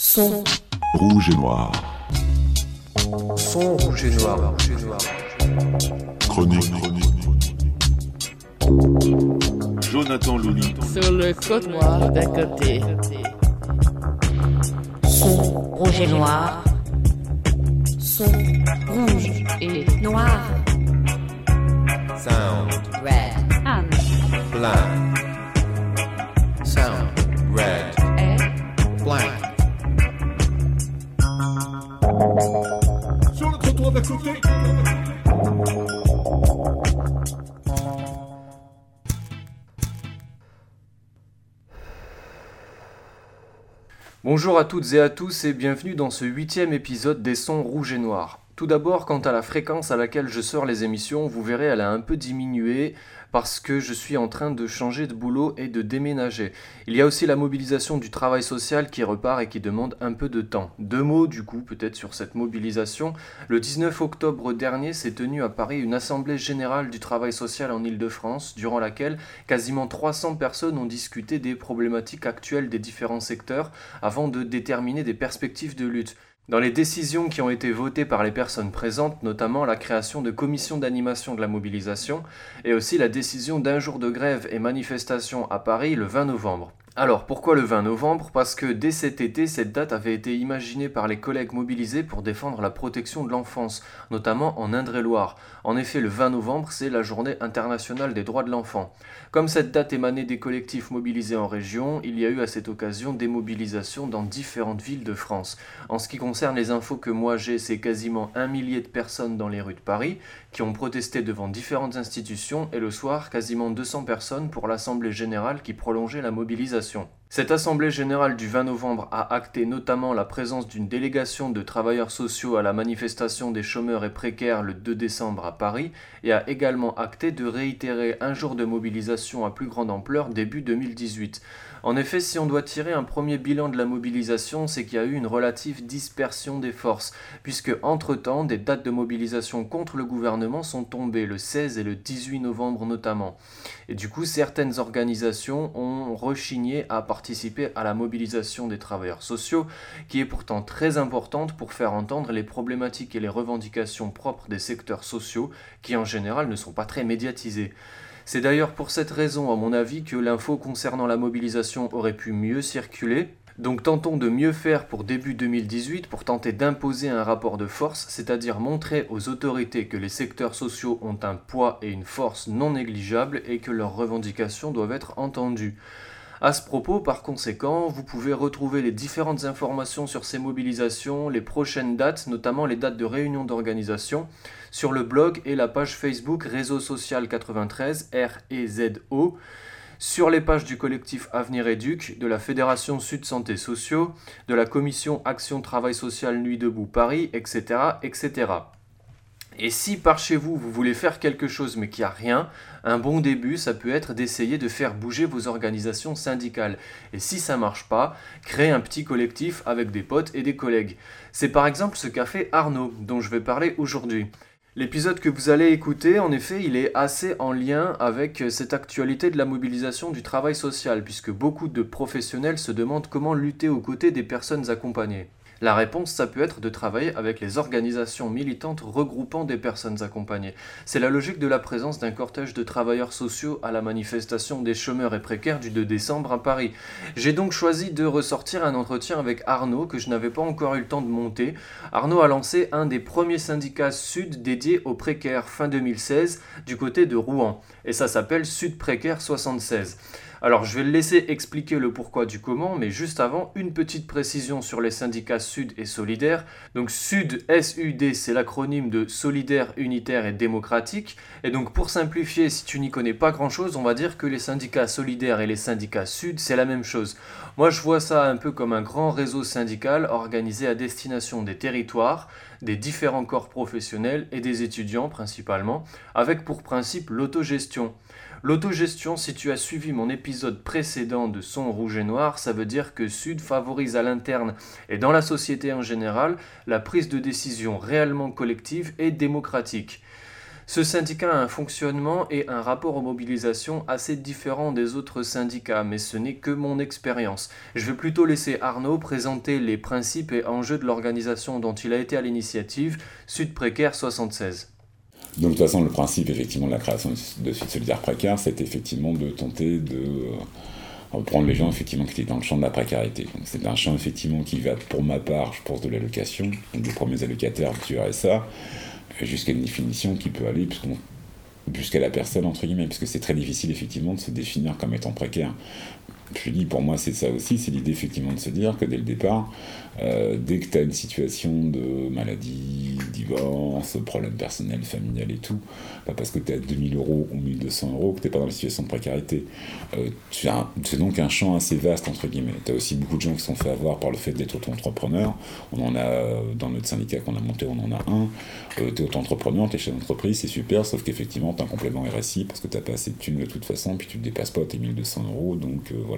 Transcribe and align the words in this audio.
Son. 0.00 0.44
Rouge 0.94 1.28
et 1.28 1.34
noir. 1.34 1.72
Son 3.36 3.76
rouge 3.78 4.04
et 4.04 4.10
noir. 4.12 4.54
Chronique. 6.20 6.72
Jonathan 9.90 10.38
Louli. 10.38 10.72
Sur 10.92 11.12
le 11.12 11.34
côte 11.34 11.66
noir 11.66 12.08
d'un 12.10 12.26
côté. 12.26 12.80
Son 15.02 15.34
rouge 15.72 16.00
et 16.00 16.06
noir. 16.06 16.62
Son 17.98 18.24
rouge 18.24 19.44
Et 19.60 19.84
Noir. 20.00 20.40
Sound. 22.16 22.70
Red. 23.02 23.66
Anne. 23.66 25.07
Bonjour 44.24 44.58
à 44.58 44.64
toutes 44.64 44.92
et 44.94 45.00
à 45.00 45.10
tous 45.10 45.44
et 45.44 45.52
bienvenue 45.52 45.94
dans 45.94 46.10
ce 46.10 46.24
huitième 46.24 46.72
épisode 46.72 47.22
des 47.22 47.34
sons 47.34 47.62
rouges 47.62 47.92
et 47.92 47.98
noirs. 47.98 48.47
Tout 48.58 48.66
d'abord, 48.66 49.06
quant 49.06 49.20
à 49.20 49.30
la 49.30 49.42
fréquence 49.42 49.92
à 49.92 49.96
laquelle 49.96 50.26
je 50.26 50.40
sors 50.40 50.66
les 50.66 50.82
émissions, 50.82 51.28
vous 51.28 51.44
verrez, 51.44 51.66
elle 51.66 51.80
a 51.80 51.92
un 51.92 52.00
peu 52.00 52.16
diminué 52.16 52.96
parce 53.30 53.60
que 53.60 53.78
je 53.78 53.92
suis 53.92 54.16
en 54.16 54.26
train 54.26 54.50
de 54.50 54.66
changer 54.66 55.06
de 55.06 55.14
boulot 55.14 55.54
et 55.56 55.68
de 55.68 55.80
déménager. 55.80 56.50
Il 56.88 56.96
y 56.96 57.00
a 57.00 57.06
aussi 57.06 57.24
la 57.24 57.36
mobilisation 57.36 57.98
du 57.98 58.10
travail 58.10 58.42
social 58.42 58.90
qui 58.90 59.04
repart 59.04 59.40
et 59.42 59.46
qui 59.46 59.60
demande 59.60 59.96
un 60.00 60.12
peu 60.12 60.28
de 60.28 60.40
temps. 60.40 60.72
Deux 60.80 61.04
mots 61.04 61.28
du 61.28 61.44
coup 61.44 61.60
peut-être 61.60 61.94
sur 61.94 62.14
cette 62.14 62.34
mobilisation. 62.34 63.12
Le 63.46 63.60
19 63.60 64.00
octobre 64.00 64.52
dernier 64.52 64.92
s'est 64.92 65.12
tenue 65.12 65.44
à 65.44 65.50
Paris 65.50 65.78
une 65.78 65.94
assemblée 65.94 66.36
générale 66.36 66.90
du 66.90 66.98
travail 66.98 67.32
social 67.32 67.70
en 67.70 67.84
Ile-de-France, 67.84 68.56
durant 68.56 68.80
laquelle 68.80 69.18
quasiment 69.46 69.86
300 69.86 70.34
personnes 70.34 70.78
ont 70.78 70.86
discuté 70.86 71.38
des 71.38 71.54
problématiques 71.54 72.26
actuelles 72.26 72.70
des 72.70 72.80
différents 72.80 73.20
secteurs 73.20 73.70
avant 74.02 74.26
de 74.26 74.42
déterminer 74.42 75.04
des 75.04 75.14
perspectives 75.14 75.76
de 75.76 75.86
lutte. 75.86 76.16
Dans 76.48 76.60
les 76.60 76.70
décisions 76.70 77.28
qui 77.28 77.42
ont 77.42 77.50
été 77.50 77.72
votées 77.72 78.06
par 78.06 78.24
les 78.24 78.30
personnes 78.30 78.72
présentes, 78.72 79.22
notamment 79.22 79.66
la 79.66 79.76
création 79.76 80.22
de 80.22 80.30
commissions 80.30 80.78
d'animation 80.78 81.34
de 81.34 81.42
la 81.42 81.46
mobilisation 81.46 82.22
et 82.64 82.72
aussi 82.72 82.96
la 82.96 83.10
décision 83.10 83.60
d'un 83.60 83.78
jour 83.80 83.98
de 83.98 84.08
grève 84.08 84.48
et 84.50 84.58
manifestation 84.58 85.50
à 85.50 85.58
Paris 85.58 85.94
le 85.94 86.06
20 86.06 86.24
novembre. 86.24 86.72
Alors 87.00 87.26
pourquoi 87.26 87.54
le 87.54 87.60
20 87.60 87.82
novembre? 87.82 88.32
Parce 88.32 88.56
que 88.56 88.66
dès 88.66 88.90
cet 88.90 89.20
été, 89.20 89.46
cette 89.46 89.70
date 89.70 89.92
avait 89.92 90.14
été 90.14 90.36
imaginée 90.36 90.88
par 90.88 91.06
les 91.06 91.20
collègues 91.20 91.52
mobilisés 91.52 92.02
pour 92.02 92.22
défendre 92.22 92.60
la 92.60 92.70
protection 92.70 93.22
de 93.22 93.30
l'enfance, 93.30 93.84
notamment 94.10 94.58
en 94.58 94.72
Indre-et-Loire. 94.72 95.36
En 95.62 95.76
effet, 95.76 96.00
le 96.00 96.08
20 96.08 96.30
novembre, 96.30 96.72
c'est 96.72 96.90
la 96.90 97.02
journée 97.02 97.36
internationale 97.40 98.14
des 98.14 98.24
droits 98.24 98.42
de 98.42 98.50
l'enfant. 98.50 98.92
Comme 99.30 99.46
cette 99.46 99.70
date 99.70 99.92
émanait 99.92 100.24
des 100.24 100.40
collectifs 100.40 100.90
mobilisés 100.90 101.36
en 101.36 101.46
région, 101.46 102.00
il 102.02 102.18
y 102.18 102.26
a 102.26 102.30
eu 102.30 102.40
à 102.40 102.48
cette 102.48 102.66
occasion 102.66 103.12
des 103.12 103.28
mobilisations 103.28 104.08
dans 104.08 104.24
différentes 104.24 104.82
villes 104.82 105.04
de 105.04 105.14
France. 105.14 105.56
En 105.88 106.00
ce 106.00 106.08
qui 106.08 106.16
concerne 106.16 106.56
les 106.56 106.72
infos 106.72 106.96
que 106.96 107.10
moi 107.10 107.36
j'ai, 107.36 107.58
c'est 107.58 107.78
quasiment 107.78 108.32
un 108.34 108.48
millier 108.48 108.80
de 108.80 108.88
personnes 108.88 109.36
dans 109.36 109.48
les 109.48 109.60
rues 109.60 109.74
de 109.74 109.78
Paris 109.78 110.18
qui 110.50 110.62
ont 110.62 110.72
protesté 110.72 111.22
devant 111.22 111.46
différentes 111.46 111.94
institutions 111.94 112.68
et 112.72 112.80
le 112.80 112.90
soir, 112.90 113.30
quasiment 113.30 113.70
200 113.70 114.02
personnes 114.02 114.50
pour 114.50 114.66
l'Assemblée 114.66 115.12
générale 115.12 115.62
qui 115.62 115.74
prolongeait 115.74 116.22
la 116.22 116.32
mobilisation. 116.32 116.87
Cette 117.30 117.50
Assemblée 117.50 117.90
générale 117.90 118.36
du 118.36 118.48
20 118.48 118.64
novembre 118.64 119.08
a 119.12 119.34
acté 119.34 119.66
notamment 119.66 120.14
la 120.14 120.24
présence 120.24 120.66
d'une 120.66 120.88
délégation 120.88 121.50
de 121.50 121.60
travailleurs 121.60 122.10
sociaux 122.10 122.56
à 122.56 122.62
la 122.62 122.72
manifestation 122.72 123.50
des 123.50 123.62
chômeurs 123.62 124.04
et 124.04 124.14
précaires 124.14 124.62
le 124.62 124.72
2 124.72 124.94
décembre 124.94 125.44
à 125.44 125.58
Paris 125.58 125.92
et 126.24 126.32
a 126.32 126.48
également 126.48 126.94
acté 126.94 127.30
de 127.30 127.44
réitérer 127.44 128.16
un 128.20 128.32
jour 128.32 128.54
de 128.54 128.64
mobilisation 128.64 129.44
à 129.44 129.50
plus 129.50 129.66
grande 129.66 129.90
ampleur 129.90 130.30
début 130.30 130.62
2018. 130.62 131.42
En 131.82 131.96
effet, 131.96 132.20
si 132.20 132.38
on 132.38 132.46
doit 132.46 132.62
tirer 132.62 132.92
un 132.92 133.04
premier 133.04 133.38
bilan 133.38 133.68
de 133.68 133.76
la 133.76 133.84
mobilisation, 133.84 134.66
c'est 134.66 134.84
qu'il 134.84 134.96
y 134.96 134.98
a 135.00 135.04
eu 135.04 135.14
une 135.14 135.26
relative 135.26 135.86
dispersion 135.86 136.58
des 136.58 136.72
forces, 136.72 137.12
puisque 137.42 137.76
entre-temps, 137.82 138.44
des 138.44 138.58
dates 138.58 138.84
de 138.84 138.90
mobilisation 138.90 139.64
contre 139.64 139.96
le 139.96 140.04
gouvernement 140.04 140.62
sont 140.62 140.84
tombées, 140.84 141.26
le 141.26 141.38
16 141.38 141.78
et 141.78 141.84
le 141.84 141.94
18 141.94 142.40
novembre 142.40 142.84
notamment. 142.84 143.36
Et 143.88 143.94
du 143.94 144.08
coup, 144.08 144.24
certaines 144.24 144.78
organisations 144.78 145.70
ont 145.78 146.16
rechigné 146.16 146.84
à 146.88 147.00
participer 147.02 147.70
à 147.74 147.84
la 147.84 147.94
mobilisation 147.94 148.66
des 148.66 148.78
travailleurs 148.78 149.22
sociaux, 149.22 149.66
qui 150.08 150.20
est 150.20 150.24
pourtant 150.24 150.62
très 150.62 150.98
importante 150.98 151.56
pour 151.56 151.72
faire 151.72 151.92
entendre 151.92 152.32
les 152.32 152.42
problématiques 152.42 153.14
et 153.14 153.20
les 153.20 153.28
revendications 153.28 154.10
propres 154.10 154.48
des 154.48 154.58
secteurs 154.58 155.04
sociaux, 155.04 155.50
qui 155.82 155.96
en 155.96 156.04
général 156.04 156.48
ne 156.48 156.56
sont 156.56 156.72
pas 156.72 156.86
très 156.86 157.04
médiatisés. 157.04 157.72
C'est 158.30 158.42
d'ailleurs 158.42 158.72
pour 158.72 158.90
cette 158.90 159.10
raison, 159.10 159.50
à 159.50 159.56
mon 159.56 159.72
avis, 159.72 160.04
que 160.04 160.14
l'info 160.14 160.58
concernant 160.58 161.06
la 161.06 161.16
mobilisation 161.16 161.88
aurait 161.94 162.12
pu 162.12 162.32
mieux 162.32 162.60
circuler. 162.60 163.30
Donc 163.56 163.82
tentons 163.82 164.18
de 164.18 164.28
mieux 164.28 164.52
faire 164.52 164.86
pour 164.86 165.04
début 165.04 165.32
2018 165.32 166.08
pour 166.08 166.24
tenter 166.24 166.52
d'imposer 166.52 167.08
un 167.08 167.24
rapport 167.24 167.56
de 167.56 167.66
force, 167.66 168.04
c'est-à-dire 168.10 168.60
montrer 168.60 169.06
aux 169.08 169.30
autorités 169.30 169.88
que 169.88 169.96
les 169.96 170.10
secteurs 170.10 170.54
sociaux 170.54 170.98
ont 171.00 171.18
un 171.22 171.36
poids 171.36 171.78
et 171.80 171.88
une 171.88 172.04
force 172.04 172.48
non 172.48 172.72
négligeables 172.72 173.40
et 173.46 173.60
que 173.60 173.70
leurs 173.70 173.96
revendications 173.96 174.72
doivent 174.72 174.92
être 174.92 175.14
entendues. 175.16 175.78
À 176.42 176.52
ce 176.52 176.60
propos, 176.60 177.00
par 177.00 177.22
conséquent, 177.22 177.88
vous 177.88 178.04
pouvez 178.04 178.34
retrouver 178.34 178.82
les 178.82 178.92
différentes 178.92 179.44
informations 179.44 180.06
sur 180.06 180.26
ces 180.26 180.38
mobilisations, 180.38 181.30
les 181.30 181.40
prochaines 181.40 181.96
dates, 181.96 182.26
notamment 182.26 182.66
les 182.66 182.76
dates 182.76 182.98
de 182.98 183.06
réunion 183.06 183.46
d'organisation, 183.46 184.28
sur 184.70 184.92
le 184.92 185.02
blog 185.02 185.40
et 185.44 185.54
la 185.54 185.68
page 185.68 185.96
Facebook 185.96 186.44
Réseau 186.44 186.80
Social 186.80 187.28
93, 187.28 188.10
R-E-Z-O, 188.12 189.38
sur 189.98 190.30
les 190.30 190.40
pages 190.40 190.64
du 190.64 190.78
collectif 190.78 191.28
Avenir 191.32 191.66
Éduc, 191.66 192.18
de 192.18 192.26
la 192.26 192.38
Fédération 192.38 193.00
Sud 193.00 193.24
Santé 193.24 193.56
Sociaux, 193.56 194.14
de 194.46 194.54
la 194.54 194.64
Commission 194.64 195.22
Action 195.24 195.60
Travail 195.60 195.94
Social 195.94 196.38
Nuit 196.38 196.58
Debout 196.58 196.86
Paris, 196.86 197.30
etc., 197.32 197.80
etc. 198.02 198.46
Et 199.60 199.70
si 199.70 199.96
par 199.96 200.20
chez 200.20 200.36
vous, 200.36 200.56
vous 200.56 200.70
voulez 200.70 200.94
faire 200.94 201.18
quelque 201.18 201.48
chose 201.48 201.76
mais 201.76 201.88
qu'il 201.88 202.02
n'y 202.02 202.06
a 202.06 202.10
rien, 202.10 202.48
un 202.84 202.98
bon 202.98 203.20
début, 203.20 203.56
ça 203.56 203.74
peut 203.74 203.90
être 203.90 204.14
d'essayer 204.14 204.56
de 204.56 204.68
faire 204.68 204.94
bouger 204.94 205.24
vos 205.24 205.48
organisations 205.48 206.14
syndicales. 206.14 206.78
Et 207.12 207.18
si 207.18 207.40
ça 207.40 207.56
marche 207.56 207.88
pas, 207.88 208.16
créer 208.42 208.70
un 208.70 208.78
petit 208.78 209.04
collectif 209.04 209.62
avec 209.66 209.90
des 209.90 210.04
potes 210.04 210.32
et 210.32 210.42
des 210.42 210.54
collègues. 210.54 210.96
C'est 211.32 211.48
par 211.48 211.66
exemple 211.66 211.96
ce 211.96 212.06
qu'a 212.06 212.24
fait 212.24 212.48
Arnaud, 212.52 212.94
dont 213.00 213.20
je 213.20 213.30
vais 213.30 213.40
parler 213.40 213.74
aujourd'hui. 213.78 214.28
L'épisode 214.76 215.18
que 215.18 215.28
vous 215.28 215.50
allez 215.50 215.68
écouter, 215.68 216.18
en 216.18 216.30
effet, 216.30 216.62
il 216.62 216.76
est 216.76 216.92
assez 216.94 217.34
en 217.38 217.52
lien 217.52 217.96
avec 217.98 218.44
cette 218.50 218.74
actualité 218.74 219.30
de 219.30 219.38
la 219.38 219.44
mobilisation 219.44 220.10
du 220.10 220.22
travail 220.22 220.54
social, 220.54 221.02
puisque 221.02 221.30
beaucoup 221.30 221.68
de 221.68 221.82
professionnels 221.82 222.58
se 222.58 222.70
demandent 222.70 223.08
comment 223.08 223.34
lutter 223.34 223.68
aux 223.68 223.80
côtés 223.80 224.10
des 224.10 224.22
personnes 224.22 224.70
accompagnées. 224.70 225.30
La 225.60 225.74
réponse, 225.74 226.12
ça 226.12 226.28
peut 226.28 226.42
être 226.42 226.60
de 226.60 226.68
travailler 226.68 227.12
avec 227.16 227.40
les 227.40 227.58
organisations 227.58 228.30
militantes 228.30 228.80
regroupant 228.80 229.42
des 229.42 229.56
personnes 229.56 230.04
accompagnées. 230.04 230.54
C'est 230.84 231.00
la 231.00 231.10
logique 231.10 231.40
de 231.40 231.48
la 231.48 231.58
présence 231.58 231.98
d'un 231.98 232.12
cortège 232.12 232.54
de 232.54 232.62
travailleurs 232.62 233.12
sociaux 233.12 233.58
à 233.64 233.72
la 233.72 233.82
manifestation 233.82 234.62
des 234.62 234.74
chômeurs 234.74 235.16
et 235.16 235.22
précaires 235.22 235.58
du 235.58 235.70
2 235.70 235.84
décembre 235.84 236.30
à 236.30 236.44
Paris. 236.44 236.72
J'ai 237.16 237.32
donc 237.32 237.50
choisi 237.50 237.90
de 237.90 238.04
ressortir 238.04 238.64
un 238.64 238.76
entretien 238.76 239.18
avec 239.18 239.42
Arnaud 239.46 239.86
que 239.86 239.98
je 239.98 240.10
n'avais 240.10 240.30
pas 240.30 240.42
encore 240.42 240.76
eu 240.76 240.80
le 240.80 240.86
temps 240.86 241.02
de 241.02 241.08
monter. 241.08 241.54
Arnaud 241.90 242.20
a 242.20 242.28
lancé 242.28 242.68
un 242.70 242.86
des 242.86 243.00
premiers 243.00 243.38
syndicats 243.38 243.90
sud 243.90 244.42
dédiés 244.42 244.80
aux 244.84 244.94
précaires 244.94 245.48
fin 245.48 245.66
2016 245.66 246.40
du 246.66 246.76
côté 246.76 247.06
de 247.06 247.16
Rouen. 247.16 247.60
Et 247.84 247.92
ça 247.92 248.06
s'appelle 248.06 248.46
Sud 248.46 248.78
Précaire 248.78 249.20
76. 249.20 249.98
Alors 250.40 250.64
je 250.64 250.76
vais 250.76 250.84
le 250.84 250.90
laisser 250.90 251.24
expliquer 251.28 251.80
le 251.80 251.92
pourquoi 251.92 252.24
du 252.24 252.40
comment, 252.40 252.76
mais 252.76 252.90
juste 252.90 253.18
avant, 253.18 253.50
une 253.56 253.72
petite 253.72 254.06
précision 254.06 254.62
sur 254.62 254.80
les 254.80 254.92
syndicats 254.92 255.40
Sud 255.40 255.72
et 255.76 255.84
Solidaire. 255.84 256.44
Donc 256.76 256.92
Sud, 256.92 257.44
SUD, 257.60 258.14
c'est 258.14 258.32
l'acronyme 258.32 258.88
de 258.88 259.08
Solidaire, 259.08 259.72
Unitaire 259.76 260.26
et 260.26 260.32
Démocratique. 260.32 261.16
Et 261.42 261.50
donc 261.50 261.72
pour 261.72 261.90
simplifier, 261.90 262.50
si 262.50 262.64
tu 262.64 262.78
n'y 262.78 262.90
connais 262.90 263.14
pas 263.14 263.32
grand-chose, 263.32 263.74
on 263.74 263.82
va 263.82 263.94
dire 263.94 264.16
que 264.16 264.28
les 264.28 264.38
syndicats 264.38 264.86
solidaires 264.86 265.40
et 265.40 265.48
les 265.48 265.56
syndicats 265.56 266.06
Sud, 266.06 266.38
c'est 266.38 266.56
la 266.56 266.64
même 266.66 266.84
chose. 266.84 267.16
Moi 267.56 267.70
je 267.70 267.80
vois 267.80 267.98
ça 267.98 268.24
un 268.26 268.36
peu 268.36 268.52
comme 268.52 268.72
un 268.72 268.82
grand 268.82 269.10
réseau 269.10 269.42
syndical 269.42 270.06
organisé 270.06 270.68
à 270.68 270.76
destination 270.76 271.42
des 271.42 271.58
territoires, 271.58 272.28
des 272.62 272.76
différents 272.76 273.24
corps 273.24 273.48
professionnels 273.48 274.28
et 274.30 274.40
des 274.40 274.62
étudiants 274.62 275.08
principalement, 275.08 275.82
avec 276.14 276.44
pour 276.44 276.62
principe 276.62 277.10
l'autogestion. 277.10 277.92
L'autogestion, 278.44 279.16
si 279.16 279.34
tu 279.34 279.50
as 279.50 279.56
suivi 279.56 279.90
mon 279.90 280.08
épisode 280.08 280.62
précédent 280.62 281.26
de 281.26 281.40
Son 281.40 281.72
Rouge 281.72 281.96
et 281.96 282.04
Noir, 282.04 282.38
ça 282.38 282.52
veut 282.52 282.66
dire 282.66 282.94
que 282.94 283.08
Sud 283.08 283.40
favorise 283.40 283.96
à 283.96 284.04
l'interne 284.04 284.54
et 284.88 284.96
dans 284.96 285.10
la 285.10 285.22
société 285.22 285.72
en 285.72 285.82
général 285.82 286.36
la 286.68 286.78
prise 286.78 287.08
de 287.08 287.18
décision 287.18 287.78
réellement 287.78 288.30
collective 288.30 288.92
et 288.98 289.10
démocratique. 289.10 290.04
Ce 290.68 290.84
syndicat 290.84 291.32
a 291.32 291.42
un 291.42 291.48
fonctionnement 291.48 292.28
et 292.30 292.48
un 292.48 292.62
rapport 292.62 292.94
aux 292.96 293.02
mobilisations 293.02 293.84
assez 293.88 294.14
différents 294.14 294.70
des 294.70 294.94
autres 294.94 295.24
syndicats, 295.24 295.82
mais 295.82 295.98
ce 295.98 296.16
n'est 296.16 296.36
que 296.36 296.52
mon 296.52 296.78
expérience. 296.78 297.50
Je 297.74 297.86
vais 297.86 297.96
plutôt 297.96 298.24
laisser 298.24 298.58
Arnaud 298.60 298.98
présenter 298.98 299.58
les 299.58 299.78
principes 299.78 300.30
et 300.30 300.44
enjeux 300.44 300.78
de 300.78 300.84
l'organisation 300.84 301.58
dont 301.58 301.74
il 301.74 301.92
a 301.92 301.98
été 301.98 302.16
à 302.16 302.20
l'initiative, 302.20 302.98
Sud 303.26 303.52
Précaire 303.52 303.96
76. 303.96 304.77
Donc 305.36 305.52
de 305.52 305.56
toute 305.56 305.66
façon, 305.66 305.82
le 305.82 305.90
principe 305.90 306.30
effectivement 306.30 306.66
de 306.66 306.72
la 306.72 306.78
création 306.78 307.10
de 307.10 307.52
Sud 307.52 307.68
Solidaire 307.68 308.00
Précaire, 308.00 308.38
c'est 308.38 308.60
effectivement 308.60 309.12
de 309.12 309.28
tenter 309.30 309.78
de 309.78 309.96
euh, 311.14 311.20
prendre 311.20 311.46
les 311.46 311.54
gens 311.54 311.68
effectivement 311.68 312.04
qui 312.04 312.20
étaient 312.20 312.30
dans 312.30 312.36
le 312.36 312.42
champ 312.42 312.56
de 312.56 312.62
la 312.62 312.70
précarité. 312.70 313.26
C'est 313.44 313.66
un 313.66 313.76
champ 313.76 313.94
effectivement 313.94 314.42
qui 314.42 314.60
va, 314.60 314.74
pour 314.88 315.02
ma 315.02 315.18
part, 315.18 315.52
je 315.52 315.62
pense, 315.62 315.80
de 315.80 315.88
l'allocation, 315.88 316.50
des 316.74 316.90
premiers 316.90 317.22
allocataires 317.22 317.72
du 317.86 317.98
RSA, 317.98 318.46
jusqu'à 319.22 319.52
une 319.52 319.62
définition 319.62 320.16
qui 320.16 320.28
peut 320.28 320.46
aller 320.46 320.68
jusqu'à 321.74 322.00
la 322.00 322.10
personne, 322.10 322.46
entre 322.46 322.66
guillemets, 322.66 322.86
parce 322.86 322.98
que 322.98 323.06
c'est 323.06 323.20
très 323.20 323.34
difficile 323.34 323.70
effectivement 323.70 324.14
de 324.14 324.20
se 324.20 324.30
définir 324.30 324.76
comme 324.76 324.94
étant 324.94 325.12
précaire. 325.12 325.52
Je 326.34 326.50
dis, 326.50 326.64
pour 326.64 326.82
moi, 326.82 326.98
c'est 326.98 327.12
ça 327.12 327.30
aussi, 327.30 327.58
c'est 327.58 327.70
l'idée 327.70 327.92
effectivement 327.92 328.32
de 328.32 328.38
se 328.38 328.50
dire 328.50 328.76
que 328.78 328.84
dès 328.84 328.96
le 328.96 329.02
départ, 329.02 329.50
euh, 330.00 330.36
dès 330.38 330.58
que 330.58 330.66
tu 330.66 330.78
as 330.78 330.82
une 330.82 330.92
situation 330.92 331.50
de 331.64 332.08
maladie, 332.10 332.98
divorce, 333.12 333.96
problème 334.04 334.32
personnel, 334.32 334.82
familial 334.84 335.30
et 335.32 335.38
tout, 335.38 335.58
pas 336.06 336.12
parce 336.12 336.30
que 336.30 336.38
tu 336.38 336.52
es 336.52 336.56
à 336.56 336.58
2000 336.58 336.96
euros 336.96 337.26
ou 337.32 337.36
1200 337.36 337.92
euros 337.92 338.12
que 338.12 338.20
tu 338.20 338.26
n'es 338.26 338.30
pas 338.30 338.38
dans 338.38 338.44
une 338.46 338.52
situation 338.52 338.84
de 338.84 338.88
précarité. 338.88 339.44
Euh, 339.96 340.10
c'est 340.30 340.98
donc 340.98 341.18
un 341.18 341.28
champ 341.28 341.56
assez 341.56 341.76
vaste, 341.76 342.06
entre 342.08 342.28
guillemets. 342.28 342.54
Tu 342.64 342.72
as 342.72 342.74
aussi 342.74 342.94
beaucoup 342.94 343.16
de 343.16 343.22
gens 343.22 343.34
qui 343.34 343.40
sont 343.40 343.54
fait 343.54 343.70
avoir 343.70 343.98
par 343.98 344.10
le 344.10 344.16
fait 344.16 344.32
d'être 344.32 344.54
auto-entrepreneur. 344.54 345.34
On 345.72 345.84
en 345.84 345.96
a, 345.96 346.42
dans 346.54 346.68
notre 346.68 346.86
syndicat 346.86 347.18
qu'on 347.20 347.36
a 347.36 347.40
monté, 347.40 347.66
on 347.66 347.78
en 347.84 347.92
a 347.92 348.10
un. 348.10 348.28
Euh, 348.80 348.90
tu 348.94 349.02
es 349.02 349.04
auto-entrepreneur, 349.06 349.68
tu 349.68 349.76
es 349.76 349.78
chef 349.78 349.94
d'entreprise, 349.94 350.38
c'est 350.38 350.46
super, 350.46 350.86
sauf 350.86 351.02
qu'effectivement, 351.02 351.54
tu 351.54 351.62
as 351.62 351.64
un 351.64 351.68
complément 351.68 352.02
RSI 352.02 352.44
parce 352.44 352.60
que 352.60 352.68
tu 352.68 352.78
pas 352.78 352.92
assez 352.92 353.10
de 353.10 353.18
thunes 353.18 353.38
de 353.38 353.46
toute 353.46 353.64
façon, 353.64 353.96
puis 353.96 354.06
tu 354.06 354.18
ne 354.18 354.22
dépasses 354.22 354.50
pas 354.50 354.60
tes 354.60 354.78
1200 354.78 355.24
euros, 355.28 355.56
donc 355.56 355.92
voilà 356.06 356.17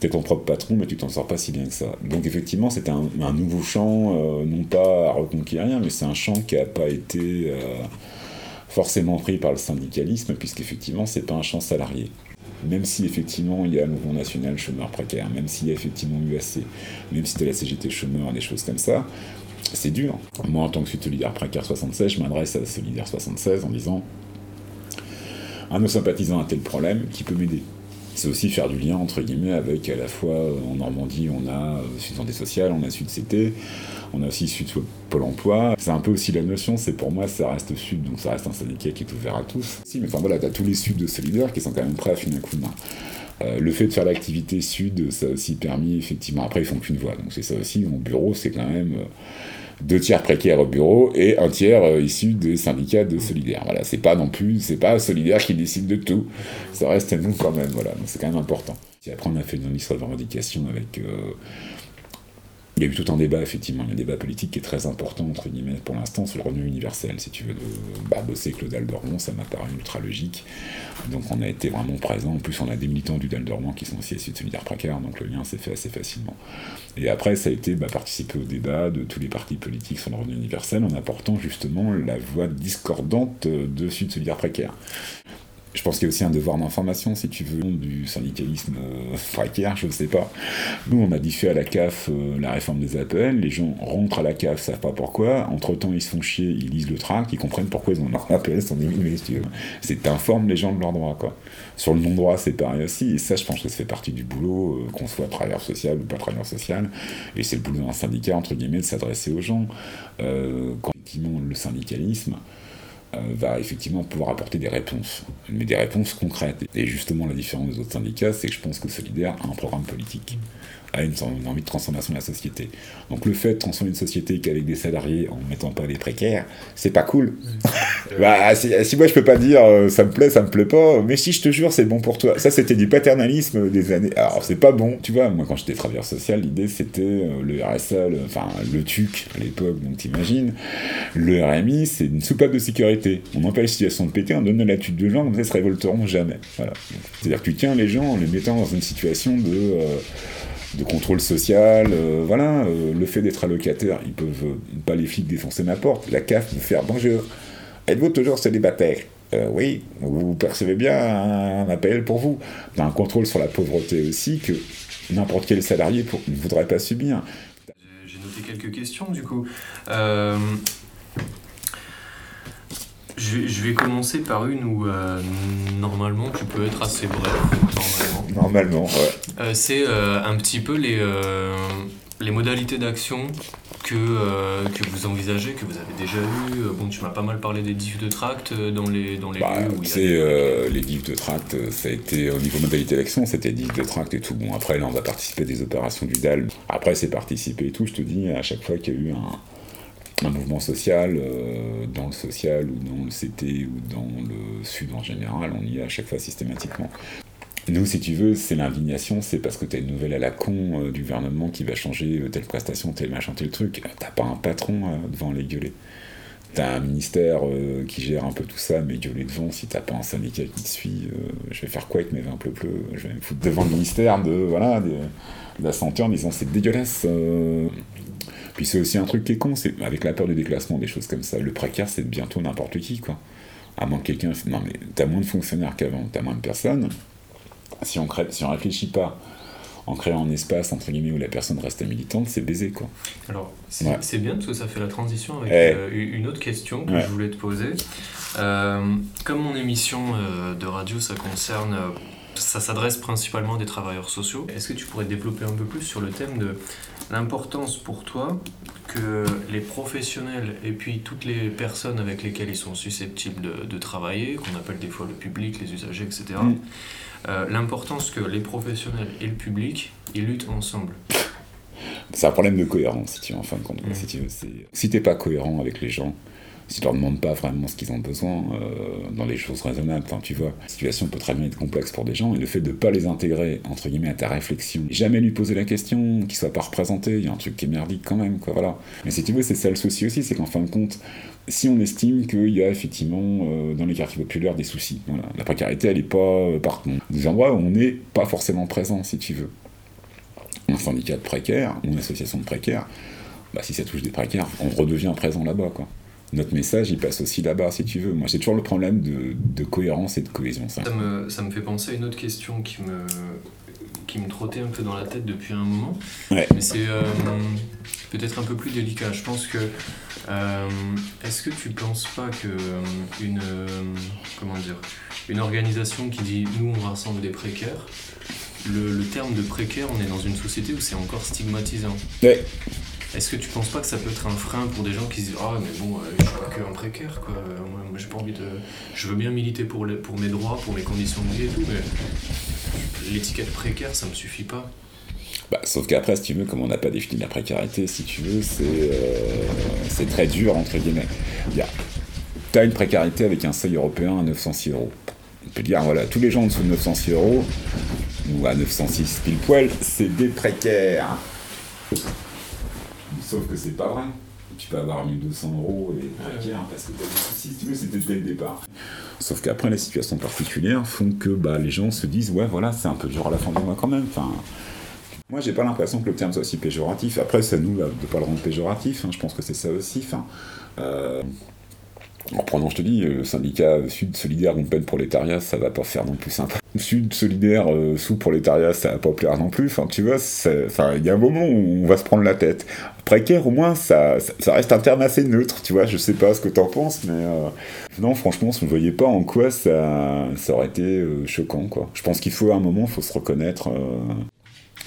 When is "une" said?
59.56-59.72, 121.04-121.14, 123.90-123.96, 142.06-142.20, 148.66-148.82, 174.46-174.64, 209.80-209.88, 245.92-246.26, 301.84-301.98, 311.94-312.04, 323.22-323.40, 325.28-325.38, 330.20-330.34, 352.64-352.72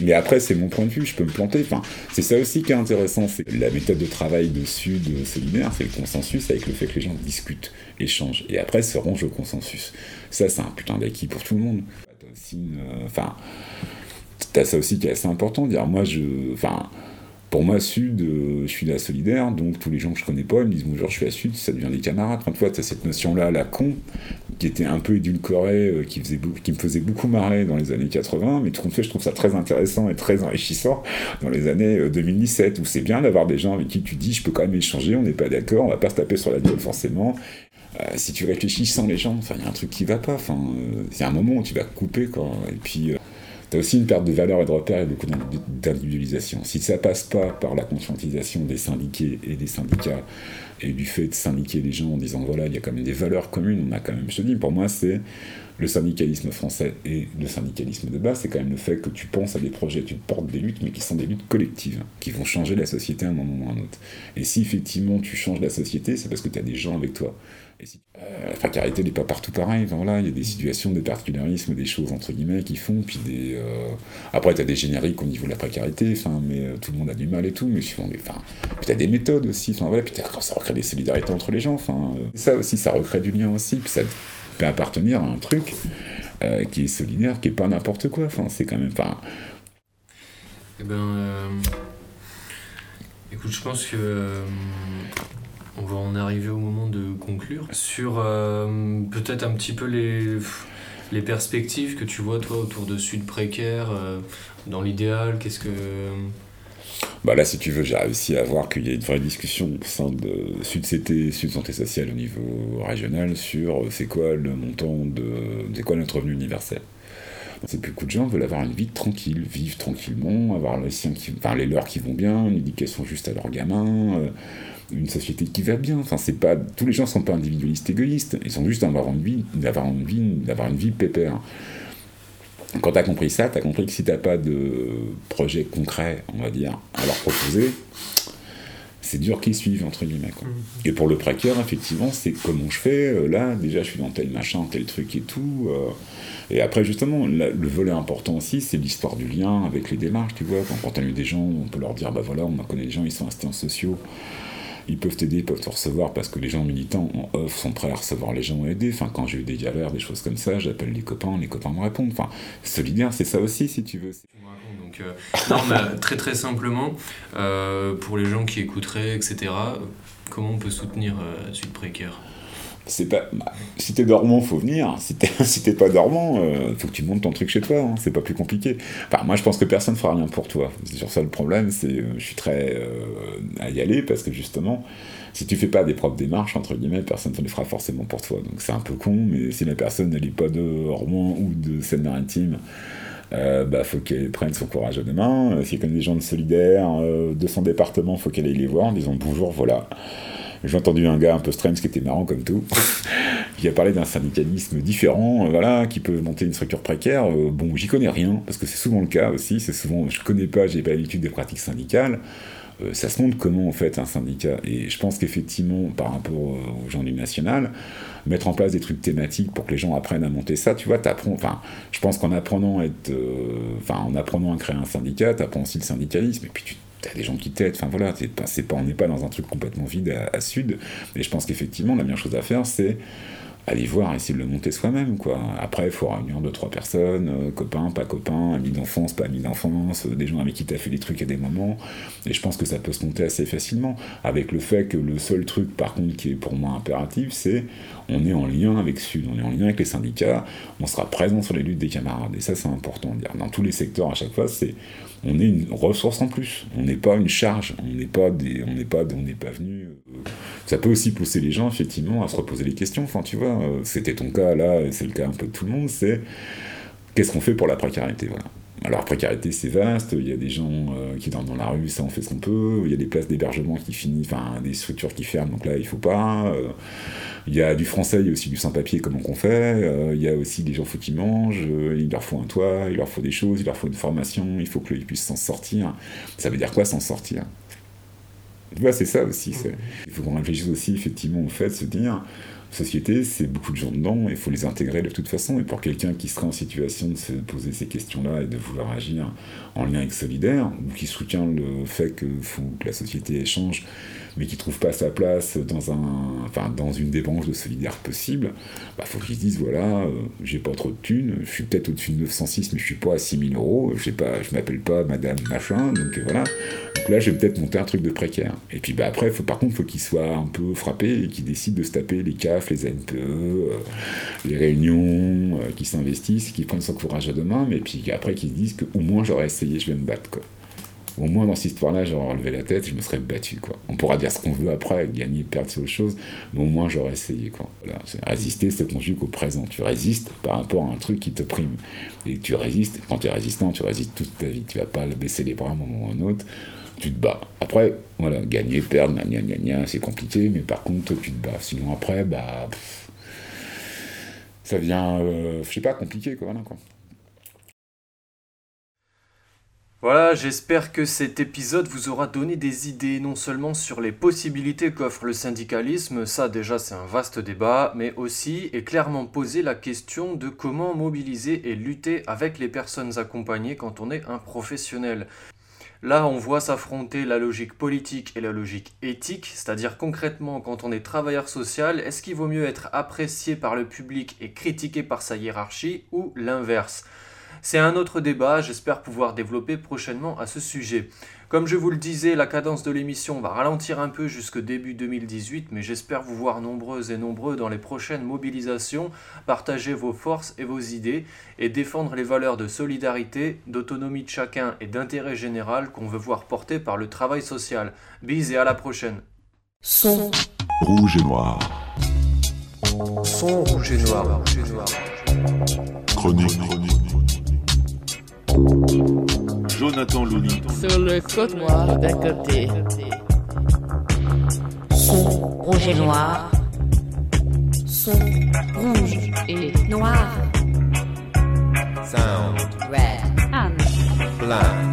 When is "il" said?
39.56-39.62, 41.12-41.20, 52.66-52.74, 69.90-70.26, 235.86-235.92, 270.18-270.28, 272.86-272.92, 275.76-275.86, 277.48-277.56, 278.20-278.28, 280.16-280.22, 281.98-282.10, 282.90-282.98, 283.62-283.66, 284.60-284.68, 290.08-290.14, 294.30-294.36